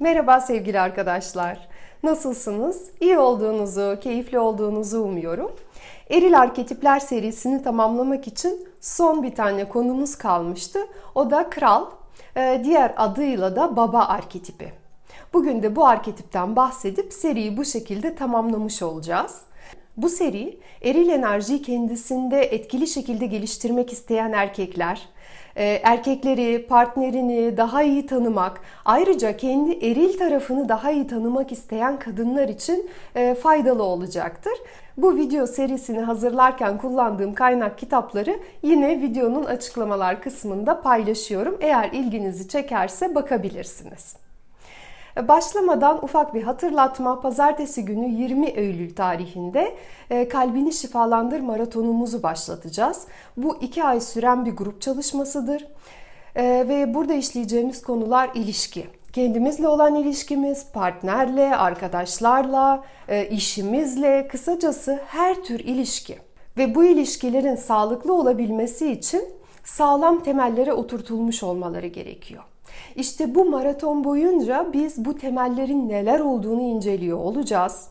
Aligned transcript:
Merhaba 0.00 0.40
sevgili 0.40 0.80
arkadaşlar. 0.80 1.68
Nasılsınız? 2.02 2.90
İyi 3.00 3.18
olduğunuzu, 3.18 3.98
keyifli 4.00 4.38
olduğunuzu 4.38 5.00
umuyorum. 5.00 5.52
Eril 6.10 6.38
Arketipler 6.38 7.00
serisini 7.00 7.62
tamamlamak 7.62 8.26
için 8.26 8.68
son 8.80 9.22
bir 9.22 9.34
tane 9.34 9.68
konumuz 9.68 10.16
kalmıştı. 10.16 10.78
O 11.14 11.30
da 11.30 11.50
kral, 11.50 11.86
e, 12.36 12.60
diğer 12.64 12.94
adıyla 12.96 13.56
da 13.56 13.76
baba 13.76 14.04
arketipi. 14.04 14.72
Bugün 15.32 15.62
de 15.62 15.76
bu 15.76 15.86
arketipten 15.86 16.56
bahsedip 16.56 17.12
seriyi 17.12 17.56
bu 17.56 17.64
şekilde 17.64 18.14
tamamlamış 18.14 18.82
olacağız. 18.82 19.40
Bu 19.96 20.08
seri 20.08 20.60
eril 20.82 21.08
enerjiyi 21.08 21.62
kendisinde 21.62 22.40
etkili 22.40 22.86
şekilde 22.86 23.26
geliştirmek 23.26 23.92
isteyen 23.92 24.32
erkekler, 24.32 25.08
erkekleri, 25.64 26.66
partnerini 26.66 27.56
daha 27.56 27.82
iyi 27.82 28.06
tanımak, 28.06 28.60
ayrıca 28.84 29.36
kendi 29.36 29.72
eril 29.72 30.18
tarafını 30.18 30.68
daha 30.68 30.90
iyi 30.90 31.06
tanımak 31.06 31.52
isteyen 31.52 31.98
kadınlar 31.98 32.48
için 32.48 32.90
e, 33.14 33.34
faydalı 33.34 33.82
olacaktır. 33.82 34.52
Bu 34.96 35.16
video 35.16 35.46
serisini 35.46 36.00
hazırlarken 36.00 36.78
kullandığım 36.78 37.34
kaynak 37.34 37.78
kitapları 37.78 38.38
yine 38.62 39.00
videonun 39.02 39.44
açıklamalar 39.44 40.22
kısmında 40.22 40.80
paylaşıyorum. 40.80 41.58
Eğer 41.60 41.90
ilginizi 41.92 42.48
çekerse 42.48 43.14
bakabilirsiniz. 43.14 44.27
Başlamadan 45.16 46.04
ufak 46.04 46.34
bir 46.34 46.42
hatırlatma. 46.42 47.20
Pazartesi 47.20 47.84
günü 47.84 48.08
20 48.08 48.46
Eylül 48.46 48.94
tarihinde 48.94 49.76
e, 50.10 50.28
Kalbini 50.28 50.72
Şifalandır 50.72 51.40
maratonumuzu 51.40 52.22
başlatacağız. 52.22 53.06
Bu 53.36 53.56
iki 53.60 53.84
ay 53.84 54.00
süren 54.00 54.46
bir 54.46 54.56
grup 54.56 54.80
çalışmasıdır. 54.80 55.66
E, 56.36 56.44
ve 56.68 56.94
burada 56.94 57.14
işleyeceğimiz 57.14 57.82
konular 57.82 58.30
ilişki. 58.34 58.86
Kendimizle 59.12 59.68
olan 59.68 59.94
ilişkimiz, 59.94 60.72
partnerle, 60.72 61.56
arkadaşlarla, 61.56 62.84
e, 63.08 63.28
işimizle, 63.28 64.28
kısacası 64.28 65.00
her 65.06 65.34
tür 65.34 65.60
ilişki. 65.60 66.18
Ve 66.56 66.74
bu 66.74 66.84
ilişkilerin 66.84 67.56
sağlıklı 67.56 68.14
olabilmesi 68.14 68.92
için 68.92 69.24
sağlam 69.64 70.22
temellere 70.22 70.72
oturtulmuş 70.72 71.42
olmaları 71.42 71.86
gerekiyor. 71.86 72.42
İşte 72.98 73.34
bu 73.34 73.44
maraton 73.44 74.04
boyunca 74.04 74.66
biz 74.72 75.04
bu 75.04 75.18
temellerin 75.18 75.88
neler 75.88 76.20
olduğunu 76.20 76.60
inceliyor 76.60 77.18
olacağız. 77.18 77.88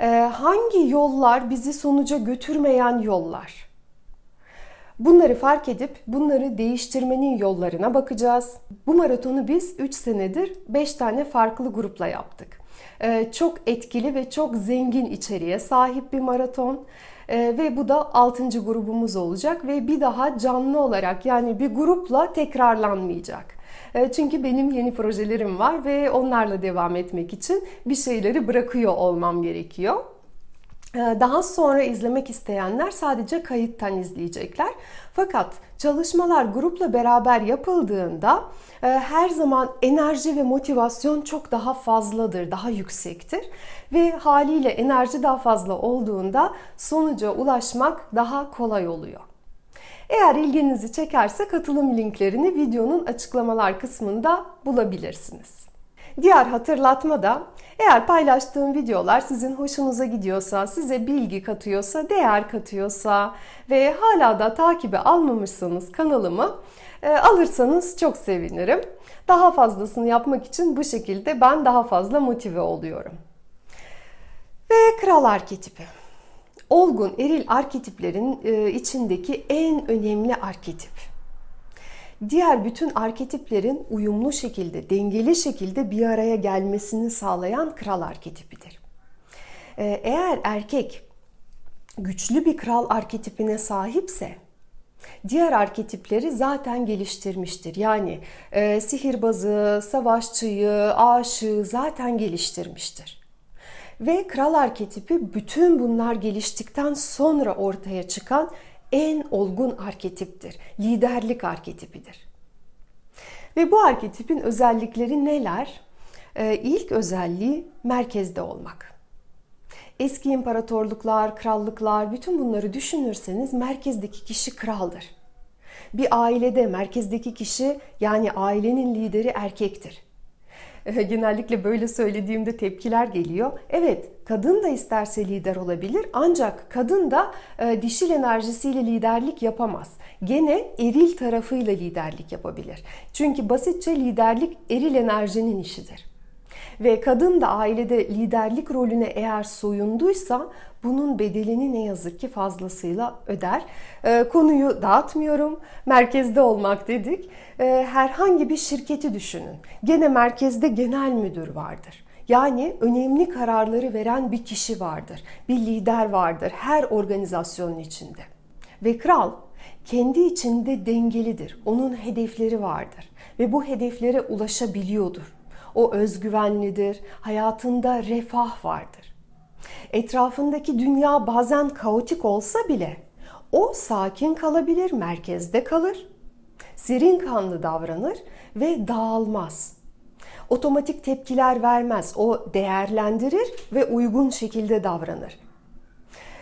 Ee, 0.00 0.06
hangi 0.32 0.88
yollar 0.88 1.50
bizi 1.50 1.72
sonuca 1.72 2.18
götürmeyen 2.18 2.98
yollar? 2.98 3.68
Bunları 4.98 5.34
fark 5.34 5.68
edip 5.68 5.90
bunları 6.06 6.58
değiştirmenin 6.58 7.36
yollarına 7.36 7.94
bakacağız. 7.94 8.56
Bu 8.86 8.94
maratonu 8.94 9.48
biz 9.48 9.74
3 9.78 9.94
senedir 9.94 10.52
5 10.68 10.94
tane 10.94 11.24
farklı 11.24 11.72
grupla 11.72 12.06
yaptık. 12.06 12.60
Ee, 13.02 13.28
çok 13.32 13.58
etkili 13.66 14.14
ve 14.14 14.30
çok 14.30 14.56
zengin 14.56 15.06
içeriğe 15.06 15.58
sahip 15.58 16.12
bir 16.12 16.20
maraton. 16.20 16.80
Ee, 17.28 17.54
ve 17.58 17.76
bu 17.76 17.88
da 17.88 18.14
6. 18.14 18.48
grubumuz 18.48 19.16
olacak 19.16 19.66
ve 19.66 19.86
bir 19.86 20.00
daha 20.00 20.38
canlı 20.38 20.80
olarak 20.80 21.26
yani 21.26 21.60
bir 21.60 21.74
grupla 21.74 22.32
tekrarlanmayacak. 22.32 23.61
E, 23.94 24.12
çünkü 24.12 24.42
benim 24.42 24.70
yeni 24.70 24.94
projelerim 24.94 25.58
var 25.58 25.84
ve 25.84 26.10
onlarla 26.10 26.62
devam 26.62 26.96
etmek 26.96 27.32
için 27.32 27.64
bir 27.86 27.94
şeyleri 27.94 28.48
bırakıyor 28.48 28.92
olmam 28.92 29.42
gerekiyor. 29.42 30.04
E, 30.94 30.98
daha 30.98 31.42
sonra 31.42 31.82
izlemek 31.82 32.30
isteyenler 32.30 32.90
sadece 32.90 33.42
kayıttan 33.42 33.98
izleyecekler. 33.98 34.68
Fakat 35.12 35.54
çalışmalar 35.78 36.44
grupla 36.44 36.92
beraber 36.92 37.40
yapıldığında 37.40 38.44
e, 38.82 38.86
her 38.86 39.28
zaman 39.28 39.70
enerji 39.82 40.36
ve 40.36 40.42
motivasyon 40.42 41.22
çok 41.22 41.52
daha 41.52 41.74
fazladır, 41.74 42.50
daha 42.50 42.70
yüksektir. 42.70 43.44
Ve 43.92 44.10
haliyle 44.10 44.68
enerji 44.68 45.22
daha 45.22 45.38
fazla 45.38 45.78
olduğunda 45.78 46.52
sonuca 46.76 47.30
ulaşmak 47.30 48.14
daha 48.14 48.50
kolay 48.50 48.88
oluyor. 48.88 49.20
Eğer 50.12 50.34
ilginizi 50.34 50.92
çekerse 50.92 51.48
katılım 51.48 51.96
linklerini 51.96 52.54
videonun 52.54 53.06
açıklamalar 53.06 53.80
kısmında 53.80 54.46
bulabilirsiniz. 54.64 55.66
Diğer 56.22 56.46
hatırlatma 56.46 57.22
da 57.22 57.42
eğer 57.78 58.06
paylaştığım 58.06 58.74
videolar 58.74 59.20
sizin 59.20 59.54
hoşunuza 59.54 60.04
gidiyorsa, 60.04 60.66
size 60.66 61.06
bilgi 61.06 61.42
katıyorsa, 61.42 62.08
değer 62.08 62.48
katıyorsa 62.48 63.34
ve 63.70 63.94
hala 64.00 64.38
da 64.38 64.54
takibe 64.54 64.98
almamışsanız 64.98 65.92
kanalımı 65.92 66.56
e, 67.02 67.10
alırsanız 67.10 67.96
çok 67.96 68.16
sevinirim. 68.16 68.80
Daha 69.28 69.52
fazlasını 69.52 70.08
yapmak 70.08 70.46
için 70.46 70.76
bu 70.76 70.84
şekilde 70.84 71.40
ben 71.40 71.64
daha 71.64 71.82
fazla 71.82 72.20
motive 72.20 72.60
oluyorum. 72.60 73.12
Ve 74.70 74.96
kral 75.00 75.24
arketipi 75.24 76.01
olgun 76.72 77.14
eril 77.18 77.44
arketiplerin 77.48 78.40
e, 78.44 78.70
içindeki 78.70 79.44
en 79.48 79.90
önemli 79.90 80.34
arketip. 80.34 80.90
Diğer 82.28 82.64
bütün 82.64 82.92
arketiplerin 82.94 83.86
uyumlu 83.90 84.32
şekilde, 84.32 84.90
dengeli 84.90 85.36
şekilde 85.36 85.90
bir 85.90 86.06
araya 86.06 86.36
gelmesini 86.36 87.10
sağlayan 87.10 87.74
kral 87.74 88.02
arketipidir. 88.02 88.78
E, 89.78 90.00
eğer 90.04 90.38
erkek 90.44 91.02
güçlü 91.98 92.44
bir 92.44 92.56
kral 92.56 92.86
arketipine 92.90 93.58
sahipse 93.58 94.36
diğer 95.28 95.52
arketipleri 95.52 96.30
zaten 96.30 96.86
geliştirmiştir. 96.86 97.76
Yani 97.76 98.20
e, 98.52 98.80
sihirbazı, 98.80 99.80
savaşçıyı, 99.90 100.94
aşığı 100.94 101.64
zaten 101.64 102.18
geliştirmiştir. 102.18 103.21
Ve 104.02 104.26
kral 104.26 104.54
arketipi 104.54 105.34
bütün 105.34 105.80
bunlar 105.80 106.14
geliştikten 106.14 106.94
sonra 106.94 107.54
ortaya 107.54 108.08
çıkan 108.08 108.50
en 108.92 109.24
olgun 109.30 109.76
arketiptir. 109.76 110.58
Liderlik 110.80 111.44
arketipidir. 111.44 112.28
Ve 113.56 113.70
bu 113.70 113.80
arketipin 113.80 114.38
özellikleri 114.40 115.24
neler? 115.24 115.80
Ee, 116.36 116.56
ilk 116.56 116.92
özelliği 116.92 117.68
merkezde 117.84 118.42
olmak. 118.42 118.92
Eski 120.00 120.30
imparatorluklar, 120.30 121.36
krallıklar, 121.36 122.12
bütün 122.12 122.38
bunları 122.38 122.72
düşünürseniz 122.72 123.52
merkezdeki 123.52 124.24
kişi 124.24 124.56
kraldır. 124.56 125.04
Bir 125.94 126.22
ailede 126.22 126.66
merkezdeki 126.66 127.34
kişi 127.34 127.80
yani 128.00 128.32
ailenin 128.32 128.94
lideri 128.94 129.28
erkektir. 129.28 130.02
genellikle 131.08 131.64
böyle 131.64 131.88
söylediğimde 131.88 132.56
tepkiler 132.56 133.06
geliyor. 133.06 133.52
Evet, 133.70 134.08
kadın 134.24 134.62
da 134.62 134.68
isterse 134.68 135.24
lider 135.24 135.56
olabilir 135.56 136.06
ancak 136.12 136.70
kadın 136.70 137.10
da 137.10 137.32
e, 137.58 137.82
dişil 137.82 138.10
enerjisiyle 138.10 138.86
liderlik 138.86 139.42
yapamaz. 139.42 139.92
Gene 140.24 140.64
eril 140.78 141.16
tarafıyla 141.16 141.72
liderlik 141.72 142.32
yapabilir. 142.32 142.82
Çünkü 143.12 143.48
basitçe 143.48 143.96
liderlik 143.96 144.58
eril 144.70 144.94
enerjinin 144.94 145.58
işidir. 145.58 146.12
Ve 146.80 147.00
kadın 147.00 147.40
da 147.40 147.48
ailede 147.48 148.08
liderlik 148.08 148.70
rolüne 148.70 149.04
eğer 149.04 149.42
soyunduysa 149.42 150.48
bunun 150.84 151.18
bedelini 151.18 151.72
ne 151.72 151.84
yazık 151.84 152.20
ki 152.20 152.28
fazlasıyla 152.28 153.18
öder. 153.26 153.62
E, 154.04 154.28
konuyu 154.28 154.82
dağıtmıyorum. 154.82 155.60
Merkezde 155.86 156.40
olmak 156.40 156.88
dedik. 156.88 157.30
E, 157.60 157.86
herhangi 157.90 158.48
bir 158.48 158.56
şirketi 158.56 159.14
düşünün. 159.14 159.56
Gene 159.84 160.08
merkezde 160.08 160.68
genel 160.68 161.12
müdür 161.12 161.48
vardır. 161.54 162.04
Yani 162.28 162.76
önemli 162.80 163.28
kararları 163.28 163.94
veren 163.94 164.32
bir 164.32 164.44
kişi 164.44 164.80
vardır. 164.80 165.22
Bir 165.48 165.56
lider 165.56 166.10
vardır 166.10 166.52
her 166.56 166.84
organizasyonun 166.84 167.78
içinde. 167.78 168.22
Ve 168.82 168.98
kral 168.98 169.30
kendi 169.84 170.20
içinde 170.20 170.86
dengelidir. 170.86 171.62
Onun 171.66 171.94
hedefleri 171.94 172.62
vardır 172.62 173.10
ve 173.38 173.52
bu 173.52 173.64
hedeflere 173.64 174.20
ulaşabiliyordur. 174.20 175.34
O 175.74 175.94
özgüvenlidir. 175.94 177.00
Hayatında 177.20 178.02
refah 178.02 178.64
vardır. 178.64 179.11
Etrafındaki 179.92 180.78
dünya 180.78 181.26
bazen 181.26 181.68
kaotik 181.68 182.24
olsa 182.24 182.58
bile 182.68 182.96
o 183.52 183.72
sakin 183.74 184.34
kalabilir, 184.34 184.92
merkezde 184.92 185.64
kalır. 185.64 186.08
Serin 186.76 187.18
kanlı 187.18 187.62
davranır 187.62 188.18
ve 188.56 188.88
dağılmaz. 188.88 189.76
Otomatik 190.50 191.04
tepkiler 191.04 191.62
vermez. 191.62 192.14
O 192.16 192.46
değerlendirir 192.54 193.52
ve 193.72 193.84
uygun 193.84 194.30
şekilde 194.30 194.84
davranır. 194.84 195.38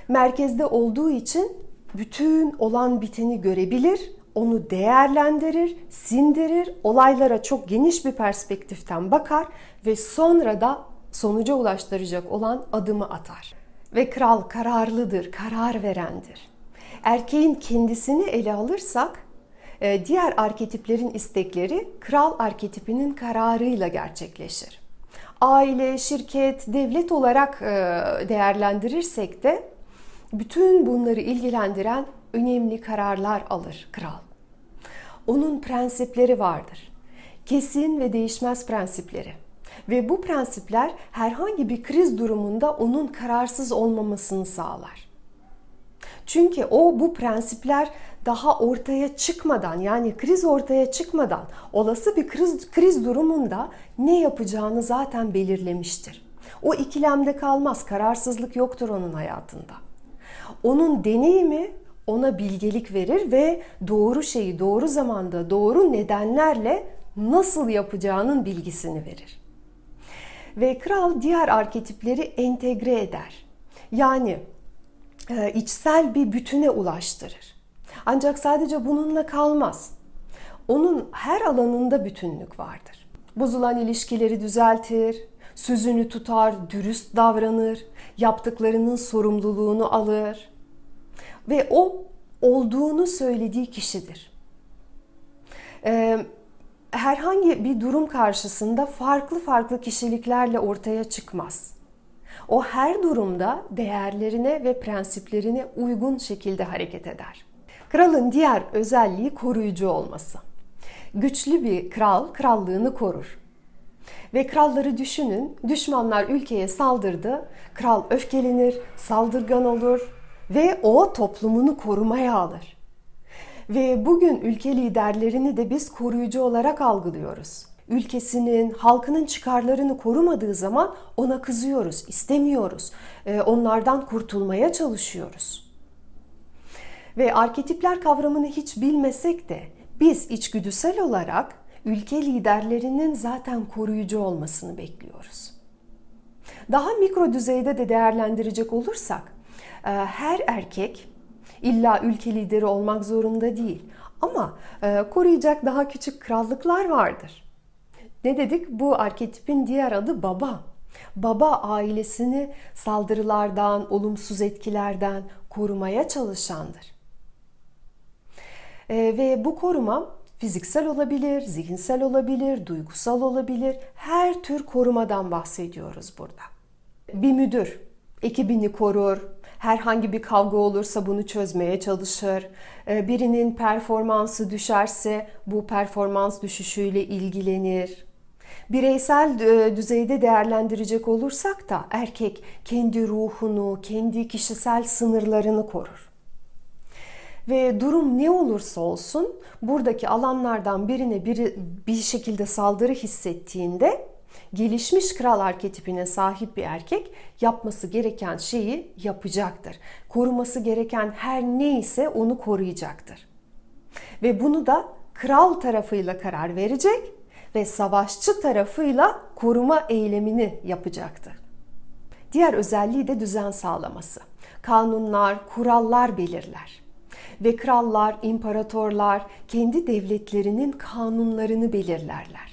Merkezde 0.08 0.66
olduğu 0.66 1.11
için 1.11 1.52
bütün 1.94 2.55
olan 2.58 3.00
biteni 3.00 3.40
görebilir, 3.40 4.12
onu 4.34 4.70
değerlendirir, 4.70 5.76
sindirir, 5.90 6.75
olaylara 6.84 7.43
çok 7.43 7.69
geniş 7.69 8.05
bir 8.05 8.12
perspektiften 8.12 9.11
bakar 9.11 9.46
ve 9.87 9.96
sonra 9.96 10.61
da 10.61 10.89
sonuca 11.12 11.54
ulaştıracak 11.54 12.32
olan 12.32 12.64
adımı 12.72 13.10
atar. 13.10 13.54
Ve 13.94 14.10
kral 14.10 14.40
kararlıdır, 14.40 15.32
karar 15.32 15.82
verendir. 15.82 16.50
Erkeğin 17.02 17.54
kendisini 17.54 18.22
ele 18.22 18.52
alırsak 18.52 19.24
e, 19.80 20.06
diğer 20.06 20.34
arketiplerin 20.36 21.10
istekleri 21.10 21.88
kral 22.00 22.34
arketipinin 22.38 23.14
kararıyla 23.14 23.88
gerçekleşir. 23.88 24.80
Aile, 25.40 25.98
şirket, 25.98 26.66
devlet 26.66 27.12
olarak 27.12 27.62
e, 27.62 27.66
değerlendirirsek 28.28 29.42
de 29.42 29.62
bütün 30.32 30.86
bunları 30.86 31.20
ilgilendiren 31.20 32.06
önemli 32.32 32.80
kararlar 32.80 33.42
alır 33.50 33.88
kral. 33.92 34.20
Onun 35.26 35.60
prensipleri 35.60 36.38
vardır. 36.38 36.92
Kesin 37.46 38.00
ve 38.00 38.12
değişmez 38.12 38.66
prensipleri. 38.66 39.32
Ve 39.88 40.08
bu 40.08 40.20
prensipler 40.20 40.94
herhangi 41.12 41.69
bir 41.69 41.82
kriz 41.82 42.19
durumunda 42.19 42.72
onun 42.72 43.06
kararsız 43.06 43.72
olmamasını 43.72 44.46
sağlar. 44.46 45.11
Çünkü 46.26 46.64
o 46.64 47.00
bu 47.00 47.14
prensipler 47.14 47.90
daha 48.26 48.58
ortaya 48.58 49.17
çıkmadan 49.17 49.81
yani 49.81 50.17
kriz 50.17 50.44
ortaya 50.44 50.90
çıkmadan 50.90 51.44
olası 51.72 52.17
bir 52.17 52.28
kriz, 52.28 52.70
kriz 52.70 53.05
durumunda 53.05 53.69
ne 53.99 54.20
yapacağını 54.20 54.82
zaten 54.82 55.34
belirlemiştir. 55.34 56.23
O 56.62 56.75
ikilemde 56.75 57.37
kalmaz, 57.37 57.84
kararsızlık 57.84 58.56
yoktur 58.56 58.88
onun 58.88 59.12
hayatında. 59.12 59.73
Onun 60.62 61.05
deneyimi 61.05 61.70
ona 62.06 62.38
bilgelik 62.38 62.94
verir 62.94 63.32
ve 63.32 63.62
doğru 63.88 64.23
şeyi 64.23 64.58
doğru 64.58 64.88
zamanda 64.88 65.50
doğru 65.50 65.93
nedenlerle 65.93 66.87
nasıl 67.16 67.69
yapacağının 67.69 68.44
bilgisini 68.44 69.05
verir. 69.05 69.39
Ve 70.56 70.79
kral 70.79 71.23
diğer 71.23 71.49
arketipleri 71.49 72.20
entegre 72.20 73.00
eder. 73.00 73.47
Yani 73.93 74.38
e, 75.31 75.52
içsel 75.52 76.14
bir 76.14 76.32
bütüne 76.32 76.70
ulaştırır. 76.70 77.55
Ancak 78.06 78.38
sadece 78.38 78.87
bununla 78.87 79.26
kalmaz. 79.26 79.91
Onun 80.69 81.08
her 81.12 81.41
alanında 81.41 82.05
bütünlük 82.05 82.58
vardır. 82.58 83.08
Bozulan 83.37 83.79
ilişkileri 83.79 84.41
düzeltir, 84.41 85.17
sözünü 85.55 86.08
tutar, 86.08 86.70
dürüst 86.70 87.17
davranır, 87.17 87.87
yaptıklarının 88.19 88.97
sorumluluğunu 88.97 89.94
alır 89.94 90.50
ve 91.49 91.67
o 91.70 92.05
olduğunu 92.43 93.06
söylediği 93.06 93.67
kişidir. 93.67 94.32
Ee, 95.85 96.26
herhangi 96.90 97.64
bir 97.64 97.81
durum 97.81 98.06
karşısında 98.06 98.87
farklı 98.87 99.40
farklı 99.40 99.81
kişiliklerle 99.81 100.58
ortaya 100.58 101.04
çıkmaz. 101.04 101.75
O 102.48 102.62
her 102.62 103.02
durumda 103.02 103.62
değerlerine 103.70 104.64
ve 104.64 104.81
prensiplerine 104.81 105.66
uygun 105.76 106.19
şekilde 106.19 106.64
hareket 106.64 107.06
eder. 107.06 107.44
Kralın 107.88 108.32
diğer 108.32 108.62
özelliği 108.72 109.34
koruyucu 109.34 109.88
olması. 109.88 110.38
Güçlü 111.14 111.64
bir 111.64 111.90
kral 111.90 112.32
krallığını 112.32 112.94
korur. 112.94 113.38
Ve 114.34 114.46
kralları 114.46 114.98
düşünün, 114.98 115.56
düşmanlar 115.69 116.25
ülkeye 116.25 116.69
saldırdı, 116.69 117.48
kral 117.75 118.02
öfkelenir, 118.10 118.78
saldırgan 118.96 119.64
olur 119.64 120.12
ve 120.50 120.81
o 120.82 121.12
toplumunu 121.12 121.76
korumaya 121.76 122.34
alır. 122.34 122.79
Ve 123.70 124.06
bugün 124.06 124.40
ülke 124.40 124.76
liderlerini 124.76 125.56
de 125.56 125.70
biz 125.70 125.90
koruyucu 125.90 126.43
olarak 126.43 126.81
algılıyoruz. 126.81 127.67
Ülkesinin, 127.88 128.70
halkının 128.70 129.25
çıkarlarını 129.25 129.99
korumadığı 129.99 130.55
zaman 130.55 130.94
ona 131.17 131.40
kızıyoruz, 131.40 132.05
istemiyoruz. 132.08 132.93
Ee, 133.26 133.40
onlardan 133.40 134.06
kurtulmaya 134.06 134.72
çalışıyoruz. 134.72 135.70
Ve 137.17 137.34
arketipler 137.34 138.00
kavramını 138.00 138.46
hiç 138.46 138.76
bilmesek 138.76 139.49
de 139.49 139.61
biz 140.00 140.31
içgüdüsel 140.31 141.00
olarak 141.00 141.55
ülke 141.84 142.23
liderlerinin 142.23 143.14
zaten 143.14 143.64
koruyucu 143.64 144.19
olmasını 144.19 144.78
bekliyoruz. 144.78 145.52
Daha 146.73 146.93
mikro 146.93 147.32
düzeyde 147.32 147.78
de 147.78 147.88
değerlendirecek 147.88 148.73
olursak 148.73 149.32
e, 149.84 149.90
her 149.90 150.40
erkek 150.46 151.09
illa 151.62 152.00
ülke 152.02 152.34
lideri 152.34 152.66
olmak 152.66 153.04
zorunda 153.04 153.56
değil. 153.56 153.82
Ama 154.20 154.58
e, 154.82 155.04
koruyacak 155.10 155.64
daha 155.64 155.88
küçük 155.88 156.20
krallıklar 156.20 156.88
vardır. 156.88 157.44
Ne 158.24 158.36
dedik? 158.36 158.70
Bu 158.70 159.00
arketipin 159.00 159.66
diğer 159.66 159.92
adı 159.92 160.22
baba. 160.22 160.60
Baba 161.16 161.56
ailesini 161.56 162.50
saldırılardan, 162.74 163.92
olumsuz 163.92 164.40
etkilerden 164.40 165.22
korumaya 165.50 166.08
çalışandır. 166.08 166.94
E, 168.88 168.96
ve 168.96 169.44
bu 169.44 169.56
koruma 169.56 170.10
fiziksel 170.38 170.86
olabilir, 170.86 171.40
zihinsel 171.40 172.02
olabilir, 172.02 172.66
duygusal 172.66 173.22
olabilir. 173.22 173.76
Her 173.94 174.42
tür 174.42 174.66
korumadan 174.66 175.30
bahsediyoruz 175.30 176.14
burada. 176.18 176.42
Bir 177.14 177.32
müdür 177.32 177.89
ekibini 178.22 178.72
korur, 178.72 179.19
herhangi 179.58 180.12
bir 180.12 180.22
kavga 180.22 180.56
olursa 180.56 181.06
bunu 181.06 181.26
çözmeye 181.26 181.81
çalışır. 181.81 182.46
Ee, 182.88 183.08
birinin 183.08 183.55
performansı 183.55 184.50
düşerse 184.50 185.26
bu 185.46 185.67
performans 185.67 186.43
düşüşüyle 186.43 187.05
ilgilenir. 187.05 188.06
Bireysel 188.70 189.40
e, 189.40 189.76
düzeyde 189.76 190.22
değerlendirecek 190.22 191.08
olursak 191.08 191.69
da 191.69 191.84
erkek 191.90 192.43
kendi 192.64 193.08
ruhunu, 193.08 193.78
kendi 193.82 194.28
kişisel 194.28 194.82
sınırlarını 194.82 195.66
korur. 195.66 196.11
Ve 197.49 197.81
durum 197.81 198.19
ne 198.19 198.31
olursa 198.31 198.81
olsun 198.81 199.32
buradaki 199.62 200.08
alanlardan 200.08 200.88
birine 200.88 201.25
biri 201.25 201.56
bir 201.87 201.94
şekilde 201.94 202.46
saldırı 202.46 202.93
hissettiğinde 202.93 204.06
gelişmiş 204.55 205.14
kral 205.14 205.41
arketipine 205.41 206.06
sahip 206.06 206.56
bir 206.56 206.62
erkek 206.62 207.11
yapması 207.41 207.87
gereken 207.87 208.37
şeyi 208.37 208.93
yapacaktır. 208.97 209.76
Koruması 210.08 210.61
gereken 210.61 211.11
her 211.17 211.43
neyse 211.43 212.08
onu 212.08 212.38
koruyacaktır. 212.38 213.29
Ve 214.23 214.41
bunu 214.41 214.67
da 214.67 214.88
kral 215.14 215.55
tarafıyla 215.55 216.19
karar 216.19 216.56
verecek 216.56 217.12
ve 217.55 217.64
savaşçı 217.64 218.41
tarafıyla 218.41 219.20
koruma 219.35 219.85
eylemini 219.88 220.61
yapacaktır. 220.64 221.32
Diğer 222.32 222.55
özelliği 222.55 223.08
de 223.08 223.20
düzen 223.20 223.50
sağlaması. 223.50 224.20
Kanunlar, 224.62 225.49
kurallar 225.49 226.17
belirler. 226.17 226.82
Ve 227.41 227.56
krallar, 227.56 228.17
imparatorlar 228.23 229.26
kendi 229.49 229.87
devletlerinin 229.87 230.73
kanunlarını 230.73 231.73
belirlerler 231.73 232.50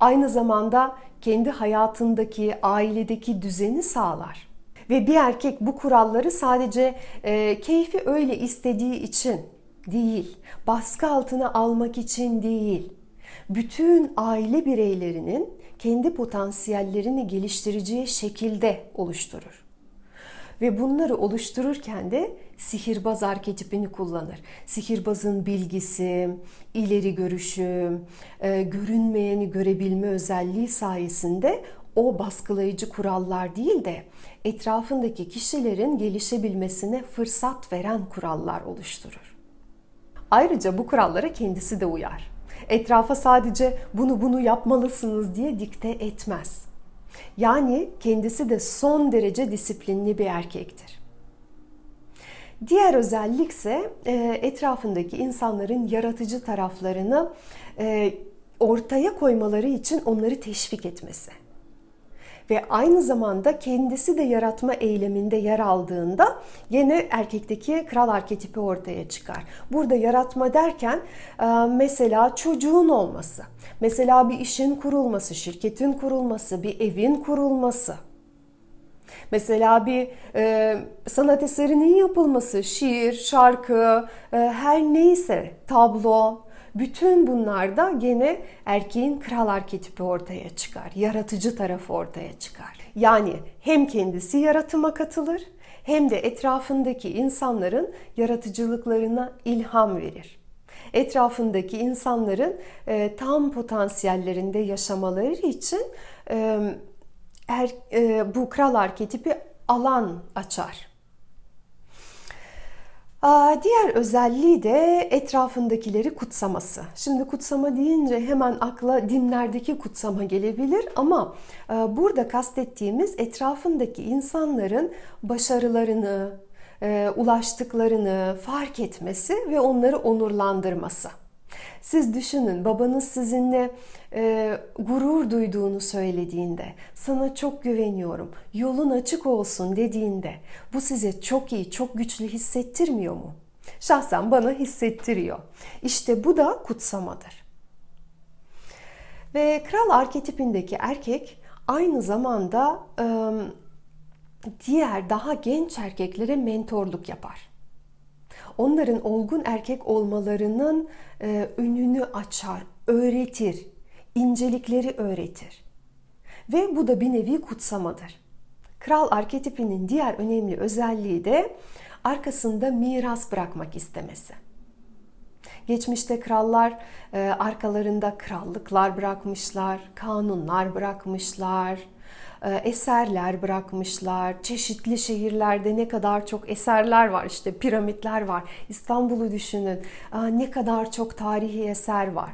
aynı 0.00 0.28
zamanda 0.28 0.96
kendi 1.20 1.50
hayatındaki, 1.50 2.54
ailedeki 2.62 3.42
düzeni 3.42 3.82
sağlar. 3.82 4.48
Ve 4.90 5.06
bir 5.06 5.14
erkek 5.14 5.60
bu 5.60 5.76
kuralları 5.76 6.30
sadece 6.30 6.94
e, 7.22 7.60
keyfi 7.60 8.02
öyle 8.06 8.38
istediği 8.38 8.94
için 8.94 9.40
değil, 9.86 10.36
baskı 10.66 11.06
altına 11.06 11.52
almak 11.52 11.98
için 11.98 12.42
değil, 12.42 12.92
bütün 13.50 14.12
aile 14.16 14.64
bireylerinin 14.64 15.48
kendi 15.78 16.14
potansiyellerini 16.14 17.26
geliştireceği 17.26 18.06
şekilde 18.06 18.80
oluşturur. 18.94 19.63
Ve 20.60 20.80
bunları 20.80 21.16
oluştururken 21.16 22.10
de 22.10 22.36
sihirbaz 22.56 23.22
arketipini 23.22 23.92
kullanır. 23.92 24.40
Sihirbazın 24.66 25.46
bilgisi, 25.46 26.30
ileri 26.74 27.14
görüşü, 27.14 27.98
e, 28.40 28.62
görünmeyeni 28.62 29.50
görebilme 29.50 30.06
özelliği 30.06 30.68
sayesinde 30.68 31.64
o 31.96 32.18
baskılayıcı 32.18 32.88
kurallar 32.88 33.56
değil 33.56 33.84
de 33.84 34.02
etrafındaki 34.44 35.28
kişilerin 35.28 35.98
gelişebilmesine 35.98 37.02
fırsat 37.02 37.72
veren 37.72 38.04
kurallar 38.04 38.60
oluşturur. 38.60 39.36
Ayrıca 40.30 40.78
bu 40.78 40.86
kurallara 40.86 41.32
kendisi 41.32 41.80
de 41.80 41.86
uyar. 41.86 42.30
Etrafa 42.68 43.14
sadece 43.14 43.78
bunu 43.94 44.22
bunu 44.22 44.40
yapmalısınız 44.40 45.34
diye 45.34 45.58
dikte 45.58 45.88
etmez. 45.88 46.73
Yani 47.36 47.88
kendisi 48.00 48.50
de 48.50 48.60
son 48.60 49.12
derece 49.12 49.50
disiplinli 49.50 50.18
bir 50.18 50.26
erkektir. 50.26 51.00
Diğer 52.66 52.94
özellik 52.94 53.50
ise 53.50 53.90
e, 54.06 54.38
etrafındaki 54.42 55.16
insanların 55.16 55.88
yaratıcı 55.88 56.44
taraflarını 56.44 57.32
e, 57.78 58.14
ortaya 58.60 59.16
koymaları 59.16 59.68
için 59.68 60.02
onları 60.04 60.40
teşvik 60.40 60.86
etmesi 60.86 61.43
ve 62.50 62.64
aynı 62.70 63.02
zamanda 63.02 63.58
kendisi 63.58 64.18
de 64.18 64.22
yaratma 64.22 64.74
eyleminde 64.74 65.36
yer 65.36 65.60
aldığında 65.60 66.38
yine 66.70 67.08
erkekteki 67.10 67.86
kral 67.86 68.08
arketipi 68.08 68.60
ortaya 68.60 69.08
çıkar. 69.08 69.44
Burada 69.72 69.94
yaratma 69.94 70.54
derken 70.54 71.00
e, 71.42 71.46
mesela 71.76 72.36
çocuğun 72.36 72.88
olması, 72.88 73.42
mesela 73.80 74.28
bir 74.28 74.38
işin 74.38 74.74
kurulması, 74.74 75.34
şirketin 75.34 75.92
kurulması, 75.92 76.62
bir 76.62 76.80
evin 76.80 77.14
kurulması. 77.14 77.94
Mesela 79.30 79.86
bir 79.86 80.08
e, 80.34 80.76
sanat 81.08 81.42
eserinin 81.42 81.96
yapılması, 81.96 82.64
şiir, 82.64 83.12
şarkı, 83.12 84.06
e, 84.32 84.36
her 84.36 84.82
neyse, 84.82 85.52
tablo, 85.66 86.43
bütün 86.74 87.26
bunlarda 87.26 87.90
gene 87.90 88.42
erkeğin 88.66 89.20
kral 89.20 89.48
arketipi 89.48 90.02
ortaya 90.02 90.56
çıkar. 90.56 90.92
Yaratıcı 90.94 91.56
tarafı 91.56 91.92
ortaya 91.92 92.38
çıkar. 92.38 92.78
Yani 92.96 93.32
hem 93.60 93.86
kendisi 93.86 94.38
yaratıma 94.38 94.94
katılır 94.94 95.42
hem 95.82 96.10
de 96.10 96.18
etrafındaki 96.18 97.10
insanların 97.12 97.94
yaratıcılıklarına 98.16 99.32
ilham 99.44 99.96
verir. 99.96 100.38
Etrafındaki 100.92 101.78
insanların 101.78 102.60
e, 102.86 103.16
tam 103.16 103.52
potansiyellerinde 103.52 104.58
yaşamaları 104.58 105.32
için 105.32 105.82
e, 106.30 106.58
er, 107.48 107.70
e, 107.92 108.34
bu 108.34 108.48
kral 108.48 108.74
arketipi 108.74 109.34
alan 109.68 110.22
açar. 110.34 110.93
Diğer 113.62 113.94
özelliği 113.94 114.62
de 114.62 115.08
etrafındakileri 115.10 116.14
kutsaması. 116.14 116.82
Şimdi 116.94 117.24
kutsama 117.24 117.76
deyince 117.76 118.20
hemen 118.20 118.56
akla 118.60 119.08
dinlerdeki 119.08 119.78
kutsama 119.78 120.24
gelebilir 120.24 120.84
ama 120.96 121.34
e, 121.70 121.72
burada 121.72 122.28
kastettiğimiz 122.28 123.14
etrafındaki 123.18 124.02
insanların 124.02 124.92
başarılarını, 125.22 126.30
e, 126.82 127.10
ulaştıklarını 127.16 128.36
fark 128.42 128.80
etmesi 128.80 129.34
ve 129.50 129.60
onları 129.60 129.98
onurlandırması. 129.98 131.08
Siz 131.82 132.14
düşünün 132.14 132.64
babanız 132.64 133.04
sizinle 133.04 133.70
e, 134.14 134.58
gurur 134.78 135.30
duyduğunu 135.30 135.80
söylediğinde, 135.80 136.74
sana 136.94 137.34
çok 137.34 137.62
güveniyorum, 137.62 138.30
yolun 138.54 138.90
açık 138.90 139.26
olsun 139.26 139.76
dediğinde 139.76 140.34
bu 140.72 140.80
size 140.80 141.20
çok 141.20 141.52
iyi, 141.52 141.70
çok 141.70 141.98
güçlü 141.98 142.28
hissettirmiyor 142.28 143.14
mu? 143.14 143.34
Şahsen 143.80 144.30
bana 144.30 144.50
hissettiriyor. 144.50 145.38
İşte 145.82 146.24
bu 146.24 146.36
da 146.36 146.62
kutsamadır. 146.62 147.44
Ve 149.34 149.62
kral 149.70 149.90
arketipindeki 149.90 150.76
erkek 150.80 151.40
aynı 151.68 152.02
zamanda 152.02 152.80
e, 153.00 153.06
diğer 154.66 155.10
daha 155.10 155.34
genç 155.34 155.78
erkeklere 155.78 156.36
mentorluk 156.36 157.08
yapar 157.08 157.54
onların 158.58 159.06
olgun 159.06 159.42
erkek 159.44 159.86
olmalarının 159.86 160.88
e, 161.22 161.48
önünü 161.56 162.04
açar, 162.04 162.62
öğretir, 162.86 163.66
incelikleri 164.14 164.90
öğretir. 164.90 165.64
Ve 166.52 166.76
bu 166.76 166.88
da 166.88 167.00
bir 167.00 167.12
nevi 167.12 167.40
kutsamadır. 167.40 168.20
Kral 168.78 169.08
arketipinin 169.10 169.88
diğer 169.88 170.14
önemli 170.14 170.56
özelliği 170.56 171.24
de 171.24 171.56
arkasında 172.04 172.70
miras 172.70 173.32
bırakmak 173.32 173.76
istemesi. 173.76 174.34
Geçmişte 175.66 176.20
krallar 176.20 176.78
e, 177.12 177.18
arkalarında 177.38 178.18
krallıklar 178.18 178.96
bırakmışlar, 178.96 179.80
kanunlar 179.94 180.74
bırakmışlar, 180.74 181.78
e, 182.42 182.54
eserler 182.54 183.42
bırakmışlar. 183.42 184.42
Çeşitli 184.42 184.98
şehirlerde 184.98 185.76
ne 185.76 185.88
kadar 185.88 186.26
çok 186.26 186.50
eserler 186.50 187.08
var. 187.08 187.26
İşte 187.26 187.58
piramitler 187.58 188.24
var. 188.24 188.42
İstanbul'u 188.68 189.32
düşünün. 189.32 189.80
Ne 190.30 190.50
kadar 190.50 190.90
çok 190.90 191.18
tarihi 191.18 191.64
eser 191.64 192.12
var. 192.12 192.30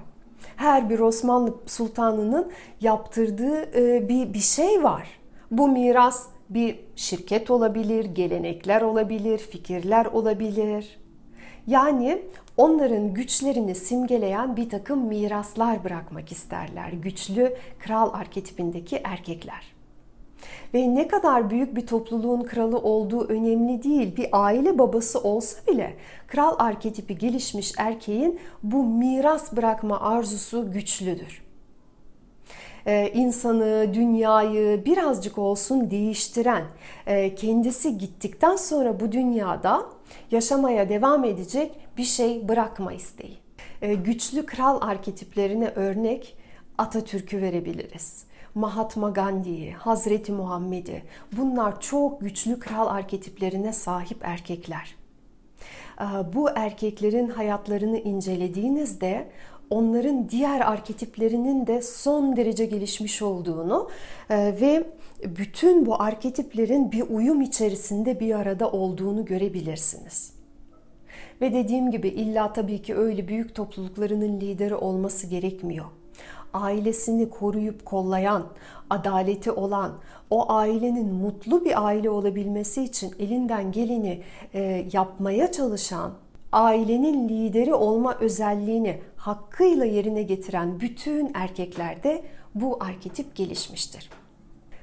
Her 0.61 0.91
bir 0.91 0.99
Osmanlı 0.99 1.55
sultanının 1.67 2.53
yaptırdığı 2.81 3.63
e, 3.79 4.09
bir 4.09 4.35
bir 4.35 4.39
şey 4.39 4.83
var. 4.83 5.09
Bu 5.51 5.69
miras 5.69 6.27
bir 6.51 6.81
şirket 6.97 7.51
olabilir, 7.51 8.05
gelenekler 8.05 8.83
olabilir, 8.83 9.39
fikirler 9.39 10.07
olabilir. 10.07 10.99
Yani 11.67 12.23
onların 12.57 13.15
güçlerini 13.15 13.75
simgeleyen 13.75 14.57
bir 14.57 14.69
takım 14.71 15.07
miraslar 15.07 15.85
bırakmak 15.85 16.33
isterler. 16.33 16.93
Güçlü 16.93 17.57
kral 17.79 18.15
arketipindeki 18.15 19.01
erkekler. 19.05 19.80
Ve 20.75 20.95
ne 20.95 21.09
kadar 21.09 21.51
büyük 21.51 21.77
bir 21.77 21.87
topluluğun 21.87 22.43
kralı 22.43 22.79
olduğu 22.79 23.29
önemli 23.29 23.83
değil. 23.83 24.17
Bir 24.17 24.29
aile 24.33 24.79
babası 24.79 25.21
olsa 25.21 25.73
bile 25.73 25.97
kral 26.27 26.55
arketipi 26.59 27.19
gelişmiş 27.19 27.73
erkeğin 27.79 28.41
bu 28.63 28.85
miras 28.85 29.57
bırakma 29.57 30.01
arzusu 30.01 30.73
güçlüdür. 30.73 31.43
Ee, 32.87 33.11
insanı, 33.15 33.95
dünyayı 33.95 34.85
birazcık 34.85 35.39
olsun 35.39 35.91
değiştiren, 35.91 36.65
e, 37.07 37.35
kendisi 37.35 37.99
gittikten 37.99 38.57
sonra 38.57 39.01
bu 39.01 39.13
dünyada 39.13 39.87
yaşamaya 40.31 40.89
devam 40.89 41.25
edecek 41.25 41.73
bir 41.97 42.05
şey 42.05 42.49
bırakma 42.49 42.93
isteği. 42.93 43.39
Ee, 43.83 43.95
güçlü 43.95 44.47
kral 44.47 44.79
arketiplerine 44.81 45.69
örnek 45.69 46.37
Atatürk'ü 46.79 47.41
verebiliriz. 47.43 48.25
Mahatma 48.55 49.11
Gandhi'yi, 49.11 49.73
Hazreti 49.73 50.33
Muhammed'i 50.33 51.03
bunlar 51.33 51.81
çok 51.81 52.21
güçlü 52.21 52.59
kral 52.59 52.87
arketiplerine 52.87 53.73
sahip 53.73 54.19
erkekler. 54.23 54.95
Ee, 56.01 56.05
bu 56.35 56.51
erkeklerin 56.51 57.29
hayatlarını 57.29 57.99
incelediğinizde 57.99 59.31
onların 59.71 60.29
diğer 60.29 60.61
arketiplerinin 60.61 61.67
de 61.67 61.83
son 61.83 62.37
derece 62.37 62.67
gelişmiş 62.67 63.23
olduğunu 63.23 63.91
e, 64.31 64.37
ve 64.37 64.85
bütün 65.25 65.87
bu 65.87 66.03
arketiplerin 66.03 66.93
bir 66.93 67.03
uyum 67.03 67.41
içerisinde 67.41 68.21
bir 68.21 68.35
arada 68.35 68.71
olduğunu 68.71 69.25
görebilirsiniz. 69.25 70.33
Ve 71.41 71.53
dediğim 71.53 71.91
gibi 71.91 72.09
illa 72.09 72.53
tabii 72.53 72.83
ki 72.83 72.97
öyle 72.97 73.29
büyük 73.29 73.55
topluluklarının 73.55 74.41
lideri 74.41 74.75
olması 74.75 75.27
gerekmiyor 75.27 75.87
ailesini 76.55 77.31
koruyup 77.31 77.85
kollayan, 77.85 78.47
adaleti 78.91 79.51
olan, 79.51 79.93
o 80.31 80.53
ailenin 80.53 81.15
mutlu 81.15 81.65
bir 81.65 81.87
aile 81.87 82.11
olabilmesi 82.11 82.85
için 82.85 83.15
elinden 83.19 83.73
geleni 83.73 84.23
e, 84.55 84.87
yapmaya 84.93 85.53
çalışan, 85.53 86.13
ailenin 86.53 87.29
lideri 87.29 87.75
olma 87.75 88.15
özelliğini 88.15 89.01
hakkıyla 89.17 89.85
yerine 89.85 90.23
getiren 90.23 90.81
bütün 90.81 91.31
erkeklerde 91.35 92.23
bu 92.55 92.79
arketip 92.81 93.35
gelişmiştir. 93.37 94.11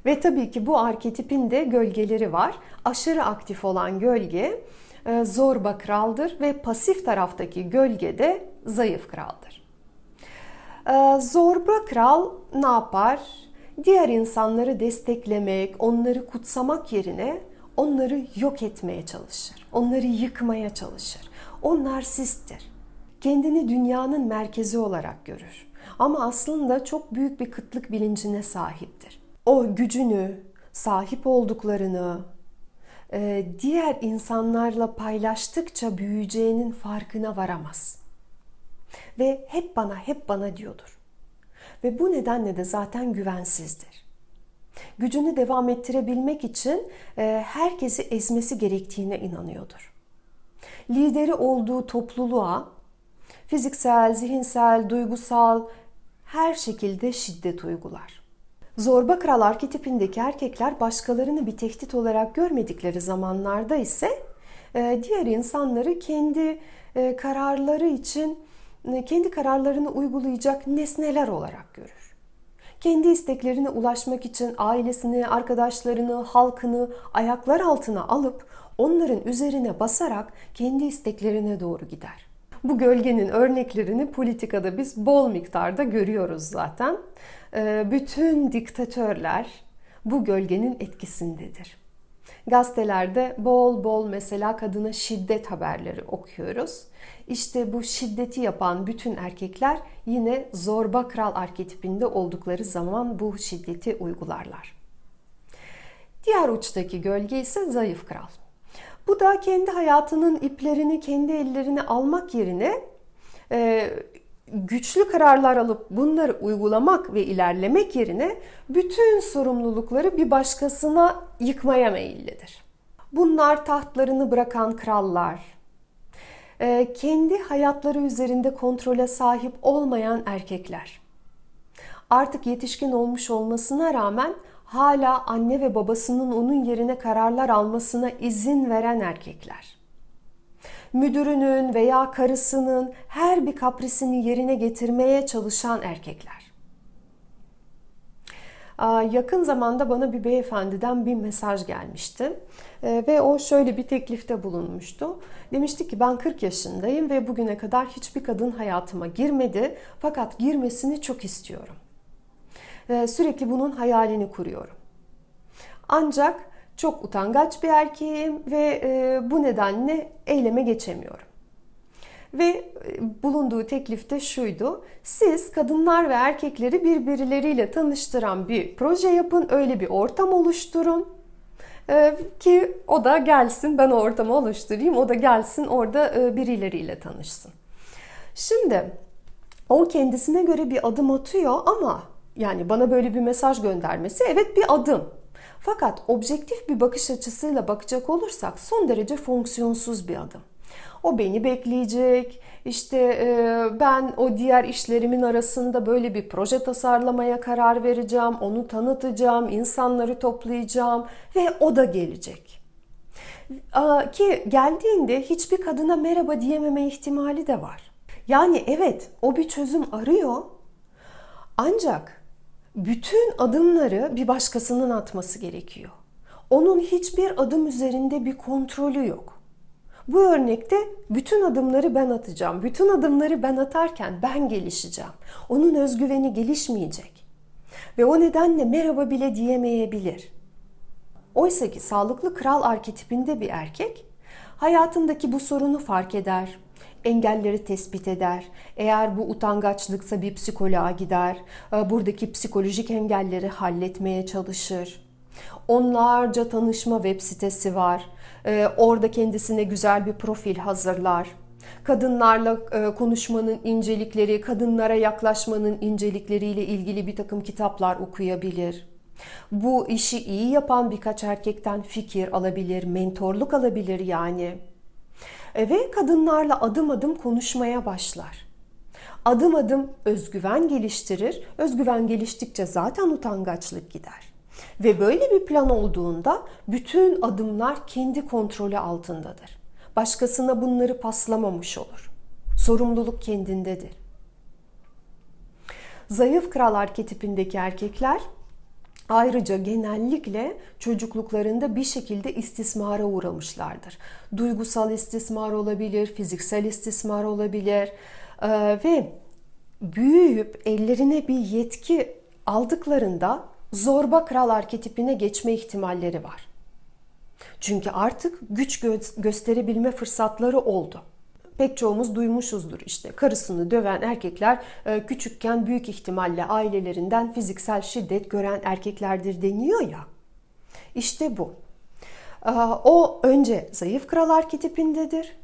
Ve 0.06 0.20
tabii 0.20 0.52
ki 0.52 0.66
bu 0.66 0.78
arketipin 0.78 1.52
de 1.52 1.64
gölgeleri 1.64 2.34
var. 2.34 2.56
Aşırı 2.86 3.24
aktif 3.24 3.66
olan 3.66 4.00
gölge 4.00 4.62
e, 5.06 5.26
zorba 5.26 5.78
kraldır 5.78 6.38
ve 6.42 6.54
pasif 6.54 7.06
taraftaki 7.06 7.70
gölge 7.70 8.18
de 8.18 8.50
zayıf 8.66 9.08
kraldır. 9.08 9.67
Ee, 10.90 11.20
zorba 11.22 11.86
kral 11.86 12.30
ne 12.56 12.68
yapar? 12.68 13.20
Diğer 13.84 14.10
insanları 14.10 14.80
desteklemek, 14.80 15.76
onları 15.80 16.28
kutsamak 16.28 16.94
yerine 16.94 17.42
onları 17.78 18.28
yok 18.36 18.64
etmeye 18.64 19.06
çalışır. 19.06 19.68
Onları 19.72 20.06
yıkmaya 20.06 20.74
çalışır. 20.74 21.22
O 21.62 21.84
narsisttir. 21.84 22.72
Kendini 23.22 23.70
dünyanın 23.70 24.28
merkezi 24.28 24.78
olarak 24.78 25.26
görür. 25.26 25.68
Ama 26.00 26.26
aslında 26.26 26.86
çok 26.86 27.14
büyük 27.14 27.40
bir 27.40 27.52
kıtlık 27.52 27.92
bilincine 27.92 28.44
sahiptir. 28.44 29.20
O 29.46 29.76
gücünü, 29.76 30.44
sahip 30.72 31.28
olduklarını, 31.28 32.20
e, 33.14 33.46
diğer 33.60 33.98
insanlarla 34.02 34.96
paylaştıkça 34.96 35.98
büyüyeceğinin 35.98 36.72
farkına 36.72 37.38
varamaz 37.38 38.07
ve 39.20 39.46
hep 39.48 39.76
bana 39.76 39.96
hep 39.96 40.30
bana 40.30 40.58
diyordur. 40.58 40.98
Ve 41.84 42.00
bu 42.00 42.12
nedenle 42.12 42.58
de 42.58 42.64
zaten 42.64 43.14
güvensizdir. 43.14 44.08
Gücünü 44.98 45.36
devam 45.38 45.70
ettirebilmek 45.70 46.44
için 46.44 46.92
e, 47.18 47.44
herkesi 47.48 48.02
ezmesi 48.02 48.58
gerektiğine 48.58 49.20
inanıyordur. 49.20 49.94
Lideri 50.90 51.34
olduğu 51.34 51.86
topluluğa 51.88 52.70
fiziksel, 53.48 54.14
zihinsel, 54.14 54.90
duygusal 54.90 55.64
her 56.26 56.54
şekilde 56.54 57.14
şiddet 57.14 57.64
uygular. 57.64 58.22
Zorba 58.78 59.20
kral 59.20 59.42
arketipindeki 59.42 60.20
erkekler 60.20 60.80
başkalarını 60.80 61.48
bir 61.48 61.58
tehdit 61.58 61.96
olarak 61.96 62.36
görmedikleri 62.36 63.02
zamanlarda 63.02 63.76
ise 63.76 64.24
e, 64.76 65.00
diğer 65.04 65.26
insanları 65.26 66.00
kendi 66.00 66.60
e, 66.96 67.16
kararları 67.16 67.88
için 67.88 68.40
kendi 69.06 69.32
kararlarını 69.32 69.90
uygulayacak 69.90 70.68
nesneler 70.68 71.28
olarak 71.28 71.74
görür. 71.74 72.16
Kendi 72.80 73.08
isteklerine 73.08 73.70
ulaşmak 73.70 74.26
için 74.26 74.56
ailesini, 74.58 75.28
arkadaşlarını, 75.28 76.14
halkını 76.14 76.90
ayaklar 77.14 77.60
altına 77.60 78.08
alıp 78.08 78.46
onların 78.78 79.22
üzerine 79.26 79.80
basarak 79.80 80.34
kendi 80.54 80.84
isteklerine 80.84 81.60
doğru 81.60 81.86
gider. 81.86 82.28
Bu 82.64 82.78
gölgenin 82.78 83.28
örneklerini 83.30 84.12
politikada 84.12 84.78
biz 84.78 85.06
bol 85.06 85.30
miktarda 85.30 85.84
görüyoruz 85.84 86.44
zaten. 86.44 86.98
Bütün 87.92 88.52
diktatörler, 88.52 89.48
bu 90.06 90.24
gölgenin 90.24 90.78
etkisindedir. 90.80 91.78
Gazetelerde 92.48 93.36
bol 93.38 93.84
bol 93.84 94.08
mesela 94.08 94.58
kadına 94.58 94.94
şiddet 94.94 95.52
haberleri 95.52 96.04
okuyoruz. 96.04 96.84
İşte 97.28 97.74
bu 97.74 97.84
şiddeti 97.84 98.42
yapan 98.42 98.88
bütün 98.88 99.16
erkekler 99.16 99.80
yine 100.06 100.50
zorba 100.54 101.08
kral 101.08 101.32
arketipinde 101.36 102.06
oldukları 102.06 102.64
zaman 102.64 103.20
bu 103.20 103.38
şiddeti 103.38 103.96
uygularlar. 103.96 104.76
Diğer 106.26 106.50
uçtaki 106.50 107.02
gölge 107.02 107.40
ise 107.40 107.66
zayıf 107.66 108.06
kral. 108.06 108.28
Bu 109.08 109.20
da 109.20 109.40
kendi 109.40 109.72
hayatının 109.72 110.36
iplerini 110.36 111.00
kendi 111.00 111.32
ellerine 111.32 111.82
almak 111.82 112.36
yerine 112.36 112.82
e, 113.52 113.90
güçlü 114.48 115.08
kararlar 115.08 115.58
alıp 115.58 115.90
bunları 115.90 116.38
uygulamak 116.42 117.14
ve 117.14 117.24
ilerlemek 117.24 117.96
yerine 117.96 118.38
bütün 118.70 119.20
sorumlulukları 119.20 120.18
bir 120.18 120.32
başkasına 120.32 121.24
yıkmaya 121.40 121.92
meyillidir. 121.92 122.64
Bunlar 123.12 123.66
tahtlarını 123.66 124.32
bırakan 124.32 124.76
krallar, 124.76 125.40
e, 126.62 126.94
kendi 126.94 127.38
hayatları 127.38 128.00
üzerinde 128.00 128.54
kontrole 128.54 129.08
sahip 129.08 129.54
olmayan 129.62 130.24
erkekler. 130.26 131.00
Artık 132.10 132.48
yetişkin 132.48 132.92
olmuş 132.92 133.30
olmasına 133.30 133.94
rağmen 133.94 134.34
hala 134.66 135.26
anne 135.26 135.62
ve 135.62 135.76
babasının 135.76 136.32
onun 136.32 136.66
yerine 136.66 136.98
kararlar 136.98 137.50
almasına 137.50 138.10
izin 138.10 138.70
veren 138.70 139.00
erkekler. 139.00 139.77
Müdürünün 140.94 141.74
veya 141.74 142.12
karısının 142.12 142.94
her 143.08 143.46
bir 143.46 143.56
kaprisini 143.56 144.26
yerine 144.26 144.56
getirmeye 144.56 145.26
çalışan 145.26 145.82
erkekler. 145.82 146.48
Yakın 149.12 149.44
zamanda 149.44 149.90
bana 149.90 150.14
bir 150.14 150.24
beyefendiden 150.24 151.06
bir 151.06 151.14
mesaj 151.16 151.68
gelmişti 151.68 152.34
ee, 152.84 153.04
ve 153.08 153.22
o 153.22 153.40
şöyle 153.40 153.78
bir 153.78 153.84
teklifte 153.84 154.44
bulunmuştu. 154.44 155.20
Demişti 155.52 155.88
ki 155.88 156.00
ben 156.00 156.18
40 156.18 156.44
yaşındayım 156.44 157.10
ve 157.10 157.28
bugüne 157.28 157.58
kadar 157.58 157.88
hiçbir 157.88 158.24
kadın 158.24 158.52
hayatıma 158.52 159.08
girmedi 159.08 159.78
fakat 160.00 160.40
girmesini 160.40 161.02
çok 161.02 161.26
istiyorum. 161.26 161.76
Sürekli 162.88 163.50
bunun 163.52 163.72
hayalini 163.72 164.32
kuruyorum. 164.32 164.76
Ancak 165.90 166.40
çok 166.78 167.04
utangaç 167.04 167.64
bir 167.64 167.70
erkeğim 167.70 168.44
ve 168.52 168.82
e, 168.84 169.22
bu 169.32 169.44
nedenle 169.44 170.10
eyleme 170.28 170.62
geçemiyorum. 170.62 171.28
Ve 172.34 172.44
e, 172.44 173.24
bulunduğu 173.24 173.68
teklifte 173.68 174.20
şuydu. 174.20 174.84
Siz 175.04 175.52
kadınlar 175.52 176.10
ve 176.10 176.14
erkekleri 176.14 176.84
birbirleriyle 176.84 177.72
tanıştıran 177.72 178.50
bir 178.50 178.76
proje 178.76 179.10
yapın, 179.10 179.48
öyle 179.50 179.80
bir 179.80 179.90
ortam 179.90 180.34
oluşturun. 180.34 181.18
Ee, 181.90 182.18
ki 182.40 182.78
o 182.88 183.04
da 183.04 183.18
gelsin, 183.18 183.78
ben 183.78 183.92
o 183.92 183.96
ortamı 183.96 184.34
oluşturayım, 184.34 184.98
o 184.98 185.10
da 185.10 185.14
gelsin 185.14 185.66
orada 185.66 186.14
e, 186.16 186.36
birileriyle 186.36 187.00
tanışsın. 187.00 187.52
Şimdi 188.36 188.92
o 189.70 189.88
kendisine 189.88 190.44
göre 190.44 190.70
bir 190.70 190.88
adım 190.88 191.12
atıyor 191.12 191.60
ama 191.66 192.04
yani 192.36 192.70
bana 192.70 192.92
böyle 192.92 193.14
bir 193.14 193.20
mesaj 193.20 193.62
göndermesi 193.62 194.24
evet 194.28 194.58
bir 194.58 194.66
adım. 194.68 195.10
Fakat 195.68 196.02
objektif 196.08 196.70
bir 196.70 196.80
bakış 196.80 197.10
açısıyla 197.12 197.68
bakacak 197.68 198.10
olursak 198.10 198.60
son 198.60 198.90
derece 198.90 199.18
fonksiyonsuz 199.18 200.08
bir 200.08 200.16
adım. 200.16 200.42
O 201.04 201.18
beni 201.18 201.44
bekleyecek. 201.44 202.42
İşte 202.66 202.98
e, 202.98 203.80
ben 203.80 204.14
o 204.18 204.38
diğer 204.38 204.64
işlerimin 204.64 205.22
arasında 205.22 205.86
böyle 205.86 206.14
bir 206.14 206.30
proje 206.30 206.64
tasarlamaya 206.64 207.40
karar 207.40 207.84
vereceğim. 207.84 208.36
Onu 208.42 208.68
tanıtacağım, 208.68 209.50
insanları 209.50 210.20
toplayacağım 210.20 211.06
ve 211.36 211.50
o 211.60 211.76
da 211.76 211.86
gelecek. 211.86 212.62
Ki 214.12 214.44
geldiğinde 214.48 215.22
hiçbir 215.22 215.58
kadına 215.62 215.96
merhaba 215.96 216.42
diyememe 216.42 216.88
ihtimali 216.88 217.48
de 217.48 217.62
var. 217.62 217.92
Yani 218.28 218.64
evet 218.68 219.10
o 219.22 219.36
bir 219.36 219.48
çözüm 219.48 219.86
arıyor. 219.92 220.44
Ancak 221.58 222.17
bütün 222.78 223.34
adımları 223.38 224.12
bir 224.16 224.28
başkasının 224.28 224.90
atması 224.90 225.40
gerekiyor. 225.40 225.92
Onun 226.50 226.80
hiçbir 226.80 227.42
adım 227.42 227.68
üzerinde 227.68 228.26
bir 228.26 228.38
kontrolü 228.38 229.08
yok. 229.08 229.40
Bu 230.08 230.22
örnekte 230.22 230.76
bütün 231.10 231.44
adımları 231.44 231.96
ben 231.96 232.10
atacağım. 232.10 232.62
Bütün 232.64 232.90
adımları 232.90 233.44
ben 233.44 233.58
atarken 233.58 234.14
ben 234.22 234.50
gelişeceğim. 234.50 235.12
Onun 235.50 235.76
özgüveni 235.76 236.34
gelişmeyecek. 236.34 237.26
Ve 237.98 238.06
o 238.06 238.20
nedenle 238.20 238.66
merhaba 238.66 239.10
bile 239.10 239.36
diyemeyebilir. 239.36 240.32
Oysa 241.36 241.72
ki 241.72 241.80
sağlıklı 241.80 242.34
kral 242.34 242.62
arketipinde 242.62 243.42
bir 243.42 243.50
erkek 243.50 244.06
hayatındaki 244.58 245.32
bu 245.32 245.40
sorunu 245.40 245.80
fark 245.80 246.16
eder, 246.16 246.60
engelleri 247.06 247.64
tespit 247.64 248.08
eder. 248.08 248.46
Eğer 248.78 249.18
bu 249.18 249.22
utangaçlıksa 249.30 250.22
bir 250.22 250.36
psikoloğa 250.36 250.92
gider. 250.92 251.38
E, 251.74 251.90
buradaki 251.90 252.32
psikolojik 252.32 252.92
engelleri 252.92 253.48
halletmeye 253.48 254.26
çalışır. 254.26 255.08
Onlarca 255.68 256.50
tanışma 256.50 256.96
web 257.04 257.22
sitesi 257.22 257.76
var. 257.76 258.10
E, 258.46 258.68
orada 258.78 259.12
kendisine 259.12 259.64
güzel 259.64 260.06
bir 260.06 260.14
profil 260.14 260.58
hazırlar. 260.58 261.28
Kadınlarla 261.84 262.58
e, 262.72 262.96
konuşmanın 262.96 263.60
incelikleri, 263.64 264.42
kadınlara 264.42 264.96
yaklaşmanın 264.96 265.78
incelikleriyle 265.82 266.66
ilgili 266.66 267.08
bir 267.08 267.16
takım 267.16 267.42
kitaplar 267.42 267.96
okuyabilir. 267.96 268.88
Bu 269.52 269.90
işi 269.90 270.20
iyi 270.20 270.52
yapan 270.52 270.92
birkaç 270.92 271.24
erkekten 271.24 271.82
fikir 271.82 272.38
alabilir, 272.38 272.84
mentorluk 272.84 273.54
alabilir 273.54 274.00
yani. 274.00 274.58
Ve 275.58 275.92
kadınlarla 275.92 276.62
adım 276.62 276.92
adım 276.92 277.16
konuşmaya 277.16 277.86
başlar. 277.86 278.48
Adım 279.26 279.56
adım 279.56 279.92
özgüven 280.06 280.68
geliştirir. 280.68 281.44
Özgüven 281.58 282.08
geliştikçe 282.08 282.66
zaten 282.66 283.10
utangaçlık 283.10 283.92
gider. 283.92 284.34
Ve 284.80 285.00
böyle 285.00 285.32
bir 285.32 285.46
plan 285.46 285.70
olduğunda 285.70 286.42
bütün 286.68 287.22
adımlar 287.22 287.88
kendi 287.88 288.26
kontrolü 288.26 288.78
altındadır. 288.78 289.58
Başkasına 289.96 290.62
bunları 290.62 291.00
paslamamış 291.00 291.78
olur. 291.78 292.12
Sorumluluk 292.58 293.22
kendindedir. 293.22 293.92
Zayıf 296.10 296.50
kral 296.50 296.76
arketipindeki 296.76 297.58
erkekler 297.58 298.22
Ayrıca 299.10 299.58
genellikle 299.58 300.58
çocukluklarında 300.80 301.76
bir 301.76 301.84
şekilde 301.84 302.34
istismara 302.34 303.04
uğramışlardır. 303.04 303.98
Duygusal 304.38 304.92
istismar 304.92 305.52
olabilir, 305.52 306.16
fiziksel 306.16 306.66
istismar 306.66 307.24
olabilir 307.24 307.92
ee, 308.42 308.80
ve 308.84 309.12
büyüyüp 309.82 310.62
ellerine 310.66 311.28
bir 311.28 311.40
yetki 311.40 312.16
aldıklarında 312.46 313.44
zorba 313.74 314.26
kral 314.26 314.50
arketipine 314.50 315.14
geçme 315.14 315.54
ihtimalleri 315.54 316.24
var. 316.24 316.48
Çünkü 317.60 317.90
artık 317.90 318.40
güç 318.50 318.84
gö- 318.84 319.22
gösterebilme 319.22 319.92
fırsatları 319.92 320.60
oldu 320.60 321.02
pek 321.58 321.78
çoğumuz 321.78 322.16
duymuşuzdur 322.16 322.80
işte 322.86 323.12
karısını 323.12 323.72
döven 323.72 324.02
erkekler 324.02 324.60
e, 324.86 325.06
küçükken 325.06 325.68
büyük 325.68 325.90
ihtimalle 325.90 326.46
ailelerinden 326.46 327.34
fiziksel 327.34 327.82
şiddet 327.82 328.32
gören 328.32 328.62
erkeklerdir 328.64 329.42
deniyor 329.42 329.82
ya. 329.82 330.00
İşte 330.96 331.38
bu. 331.38 331.54
E, 332.46 332.52
o 332.84 333.20
önce 333.24 333.70
zayıf 333.72 334.08
kral 334.08 334.30
arketipindedir. 334.30 335.38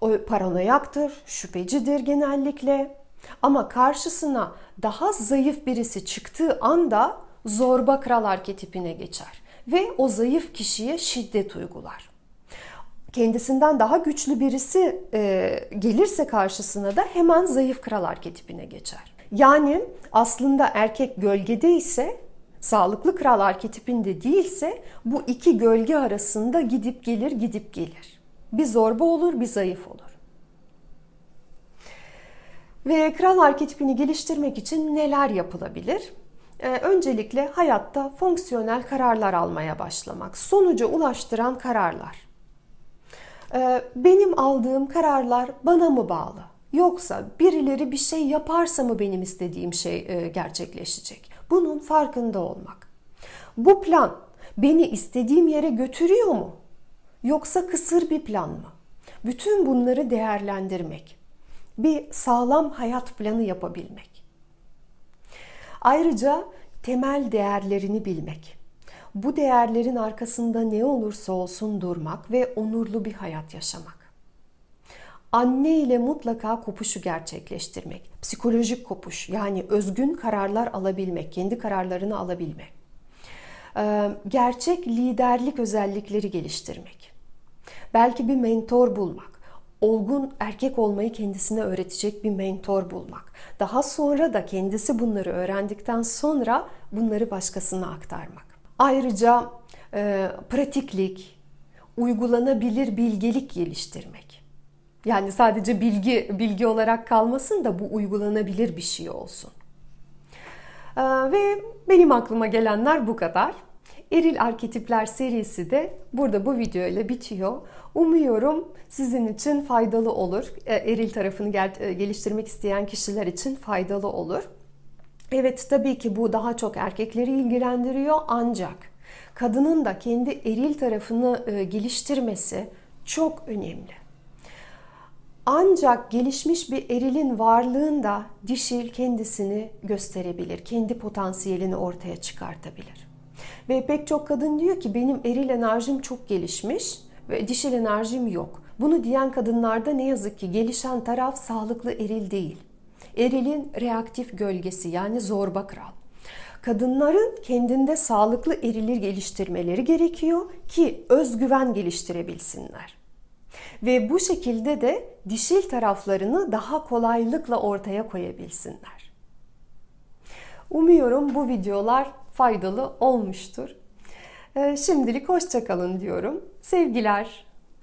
O 0.00 0.10
paranoyaktır, 0.26 1.12
şüphecidir 1.26 2.00
genellikle. 2.00 2.96
Ama 3.42 3.68
karşısına 3.68 4.52
daha 4.82 5.12
zayıf 5.12 5.66
birisi 5.66 6.04
çıktığı 6.04 6.58
anda 6.60 7.16
zorba 7.46 8.00
kral 8.00 8.24
arketipine 8.24 8.92
geçer 8.92 9.42
ve 9.68 9.92
o 9.98 10.08
zayıf 10.08 10.54
kişiye 10.54 10.98
şiddet 10.98 11.56
uygular 11.56 12.09
kendisinden 13.12 13.78
daha 13.78 13.96
güçlü 13.96 14.40
birisi 14.40 15.02
e, 15.14 15.60
gelirse 15.78 16.26
karşısına 16.26 16.96
da 16.96 17.02
hemen 17.02 17.44
zayıf 17.46 17.80
kral 17.80 18.04
arketipine 18.04 18.64
geçer. 18.64 19.12
Yani 19.32 19.84
aslında 20.12 20.70
erkek 20.74 21.16
gölgede 21.16 21.72
ise 21.72 22.16
sağlıklı 22.60 23.16
kral 23.16 23.40
arketipinde 23.40 24.22
değilse 24.22 24.82
bu 25.04 25.22
iki 25.26 25.58
gölge 25.58 25.96
arasında 25.96 26.60
gidip 26.60 27.04
gelir 27.04 27.30
gidip 27.30 27.72
gelir. 27.72 28.20
Bir 28.52 28.64
zorba 28.64 29.04
olur 29.04 29.40
bir 29.40 29.46
zayıf 29.46 29.88
olur. 29.88 30.10
Ve 32.86 33.12
kral 33.12 33.38
arketipini 33.38 33.96
geliştirmek 33.96 34.58
için 34.58 34.94
neler 34.94 35.30
yapılabilir? 35.30 36.12
Ee, 36.60 36.68
öncelikle 36.68 37.48
hayatta 37.48 38.10
fonksiyonel 38.10 38.82
kararlar 38.82 39.34
almaya 39.34 39.78
başlamak, 39.78 40.38
sonuca 40.38 40.86
ulaştıran 40.86 41.58
kararlar. 41.58 42.29
Ee, 43.54 43.82
benim 43.96 44.38
aldığım 44.38 44.88
kararlar 44.88 45.50
bana 45.62 45.90
mı 45.90 46.08
bağlı? 46.08 46.44
Yoksa 46.72 47.24
birileri 47.40 47.92
bir 47.92 47.96
şey 47.96 48.26
yaparsa 48.26 48.84
mı 48.84 48.98
benim 48.98 49.22
istediğim 49.22 49.74
şey 49.74 50.06
e, 50.08 50.28
gerçekleşecek? 50.28 51.30
Bunun 51.50 51.78
farkında 51.78 52.40
olmak. 52.40 52.90
Bu 53.56 53.82
plan 53.82 54.16
beni 54.58 54.86
istediğim 54.86 55.48
yere 55.48 55.70
götürüyor 55.70 56.26
mu? 56.34 56.56
Yoksa 57.22 57.66
kısır 57.66 58.10
bir 58.10 58.24
plan 58.24 58.50
mı? 58.50 58.72
Bütün 59.24 59.66
bunları 59.66 60.10
değerlendirmek. 60.10 61.16
Bir 61.78 62.12
sağlam 62.12 62.70
hayat 62.70 63.18
planı 63.18 63.42
yapabilmek. 63.42 64.24
Ayrıca 65.80 66.44
temel 66.82 67.32
değerlerini 67.32 68.04
bilmek. 68.04 68.59
Bu 69.14 69.36
değerlerin 69.36 69.96
arkasında 69.96 70.60
ne 70.60 70.84
olursa 70.84 71.32
olsun 71.32 71.80
durmak 71.80 72.30
ve 72.30 72.52
onurlu 72.56 73.04
bir 73.04 73.12
hayat 73.12 73.54
yaşamak. 73.54 74.00
Anne 75.32 75.78
ile 75.78 75.98
mutlaka 75.98 76.60
kopuşu 76.60 77.00
gerçekleştirmek. 77.02 78.10
Psikolojik 78.22 78.86
kopuş 78.86 79.28
yani 79.28 79.64
özgün 79.68 80.14
kararlar 80.14 80.66
alabilmek, 80.72 81.32
kendi 81.32 81.58
kararlarını 81.58 82.18
alabilmek. 82.18 82.72
Ee, 83.76 84.10
gerçek 84.28 84.88
liderlik 84.88 85.58
özellikleri 85.58 86.30
geliştirmek. 86.30 87.12
Belki 87.94 88.28
bir 88.28 88.36
mentor 88.36 88.96
bulmak 88.96 89.30
olgun 89.80 90.32
erkek 90.40 90.78
olmayı 90.78 91.12
kendisine 91.12 91.60
öğretecek 91.60 92.24
bir 92.24 92.30
mentor 92.30 92.90
bulmak. 92.90 93.32
Daha 93.60 93.82
sonra 93.82 94.32
da 94.32 94.46
kendisi 94.46 94.98
bunları 94.98 95.30
öğrendikten 95.30 96.02
sonra 96.02 96.68
bunları 96.92 97.30
başkasına 97.30 97.90
aktarmak. 97.90 98.49
Ayrıca 98.80 99.50
e, 99.94 100.28
pratiklik, 100.50 101.38
uygulanabilir 101.96 102.96
bilgelik 102.96 103.54
geliştirmek. 103.54 104.42
Yani 105.04 105.32
sadece 105.32 105.80
bilgi 105.80 106.30
bilgi 106.38 106.66
olarak 106.66 107.08
kalmasın 107.08 107.64
da 107.64 107.78
bu 107.78 107.88
uygulanabilir 107.90 108.76
bir 108.76 108.82
şey 108.82 109.10
olsun. 109.10 109.50
E, 110.96 111.02
ve 111.02 111.62
benim 111.88 112.12
aklıma 112.12 112.46
gelenler 112.46 113.06
bu 113.06 113.16
kadar. 113.16 113.54
Eril 114.12 114.42
Arketipler 114.42 115.06
serisi 115.06 115.70
de 115.70 115.98
burada 116.12 116.46
bu 116.46 116.58
video 116.58 116.82
ile 116.82 117.08
bitiyor. 117.08 117.60
Umuyorum 117.94 118.68
sizin 118.88 119.26
için 119.28 119.62
faydalı 119.62 120.12
olur. 120.12 120.52
E, 120.66 120.74
eril 120.74 121.10
tarafını 121.10 121.48
e, 121.80 121.92
geliştirmek 121.92 122.48
isteyen 122.48 122.86
kişiler 122.86 123.26
için 123.26 123.54
faydalı 123.56 124.08
olur. 124.08 124.42
Evet 125.32 125.66
tabii 125.70 125.98
ki 125.98 126.16
bu 126.16 126.32
daha 126.32 126.56
çok 126.56 126.76
erkekleri 126.76 127.30
ilgilendiriyor 127.30 128.18
ancak 128.28 128.76
kadının 129.34 129.84
da 129.84 129.98
kendi 129.98 130.30
eril 130.30 130.74
tarafını 130.74 131.44
e, 131.46 131.64
geliştirmesi 131.64 132.68
çok 133.04 133.42
önemli. 133.46 134.00
Ancak 135.46 136.10
gelişmiş 136.10 136.70
bir 136.70 136.90
erilin 136.90 137.38
varlığında 137.38 138.26
dişil 138.46 138.88
kendisini 138.88 139.70
gösterebilir, 139.82 140.58
kendi 140.58 140.98
potansiyelini 140.98 141.76
ortaya 141.76 142.16
çıkartabilir. 142.16 143.08
Ve 143.68 143.86
pek 143.86 144.06
çok 144.06 144.28
kadın 144.28 144.58
diyor 144.58 144.80
ki 144.80 144.94
benim 144.94 145.20
eril 145.24 145.48
enerjim 145.48 146.00
çok 146.00 146.28
gelişmiş 146.28 146.98
ve 147.28 147.48
dişil 147.48 147.72
enerjim 147.72 148.26
yok. 148.28 148.62
Bunu 148.80 149.04
diyen 149.04 149.32
kadınlarda 149.32 149.92
ne 149.92 150.06
yazık 150.06 150.38
ki 150.38 150.50
gelişen 150.52 151.04
taraf 151.04 151.38
sağlıklı 151.38 151.92
eril 151.92 152.30
değil. 152.30 152.56
Erilin 153.16 153.72
reaktif 153.80 154.38
gölgesi 154.38 154.88
yani 154.88 155.20
zorba 155.20 155.66
kral. 155.66 155.92
Kadınların 156.62 157.38
kendinde 157.42 157.96
sağlıklı 157.96 158.54
erilir 158.54 158.96
geliştirmeleri 158.96 159.84
gerekiyor 159.84 160.50
ki 160.68 161.06
özgüven 161.08 161.74
geliştirebilsinler. 161.74 162.94
Ve 163.82 164.10
bu 164.10 164.20
şekilde 164.20 164.80
de 164.80 165.04
dişil 165.28 165.68
taraflarını 165.68 166.52
daha 166.52 166.84
kolaylıkla 166.84 167.60
ortaya 167.60 168.06
koyabilsinler. 168.06 169.10
Umuyorum 170.70 171.34
bu 171.34 171.48
videolar 171.48 172.10
faydalı 172.32 172.92
olmuştur. 173.00 173.70
Ee, 174.56 174.76
şimdilik 174.76 175.28
hoşçakalın 175.28 176.00
diyorum. 176.00 176.44
Sevgiler. 176.62 177.49